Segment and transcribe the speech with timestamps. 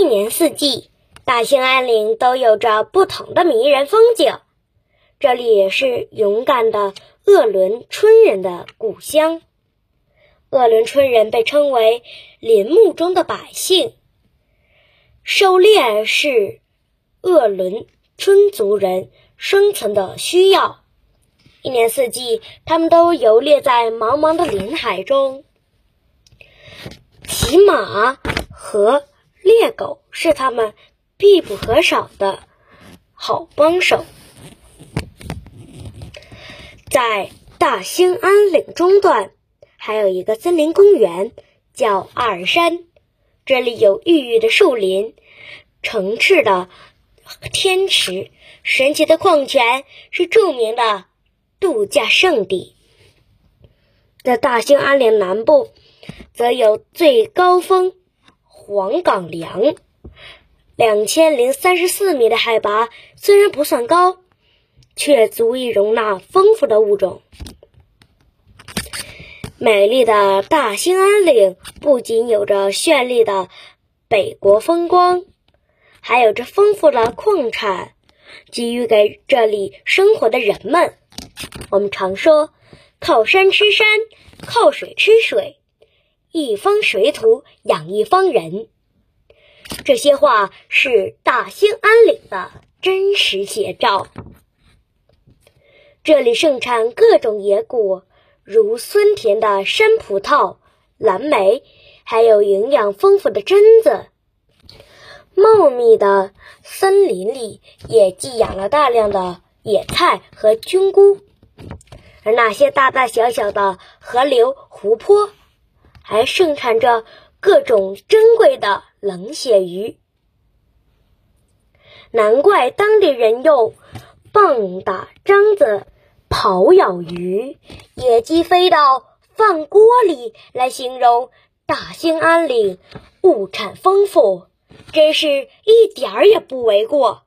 [0.00, 0.88] 一年四季，
[1.26, 4.38] 大兴安岭都有着不同的迷人风景。
[5.18, 6.94] 这里也是勇敢的
[7.26, 9.42] 鄂伦春人的故乡。
[10.48, 12.02] 鄂伦春人被称为
[12.38, 13.92] 林木中的百姓。
[15.22, 16.60] 狩猎是
[17.20, 17.84] 鄂伦
[18.16, 20.80] 春族人生存的需要。
[21.60, 25.44] 一年四季，他们都游猎在茫茫的林海中。
[27.28, 28.16] 骑马
[28.50, 29.04] 和
[29.50, 30.74] 猎狗是他们
[31.16, 32.38] 必不可少的
[33.12, 34.04] 好帮手。
[36.88, 39.32] 在大兴安岭中段，
[39.76, 41.32] 还有一个森林公园，
[41.74, 42.84] 叫阿尔山。
[43.44, 45.16] 这里有郁郁的树林、
[45.82, 46.68] 澄澈的
[47.52, 48.30] 天池、
[48.62, 51.06] 神奇的矿泉，是著名的
[51.58, 52.76] 度假胜地。
[54.22, 55.70] 在大兴安岭南部，
[56.32, 57.92] 则有最高峰
[58.72, 59.74] 黄岗梁，
[60.76, 64.18] 两千零三十四米的海拔，虽然不算高。
[64.94, 67.22] 却足以容纳丰富的物种。
[69.58, 73.48] 美丽的大兴安岭不仅有着绚丽的
[74.08, 75.24] 北国风光，
[76.00, 77.94] 还有着丰富的矿产，
[78.52, 80.98] 给予给这里生活的人们。
[81.70, 82.52] 我们常说
[83.00, 83.86] “靠山吃山，
[84.46, 85.59] 靠水吃水，
[86.32, 88.68] 一方水土养一方人”，
[89.84, 92.50] 这些话是大兴安岭的
[92.80, 94.06] 真实写照。
[96.02, 98.04] 这里盛产各种野果，
[98.42, 100.56] 如酸甜的山葡萄、
[100.96, 101.62] 蓝莓，
[102.04, 104.06] 还有营养丰富的榛子。
[105.34, 111.18] 茂密的森林里也寄养了大量的野菜和菌菇，
[112.24, 115.30] 而那些大大小小的河流、湖泊，
[116.10, 117.04] 还盛产着
[117.38, 119.96] 各种珍贵的冷血鱼。
[122.10, 123.74] 难怪当地人用。
[124.32, 125.86] 棒打獐子，
[126.28, 127.58] 刨咬鱼，
[127.96, 129.04] 野鸡飞到
[129.34, 131.30] 饭锅里，来形容
[131.66, 132.78] 大兴安岭
[133.22, 134.46] 物产丰富，
[134.92, 137.24] 真是一点儿也不为过。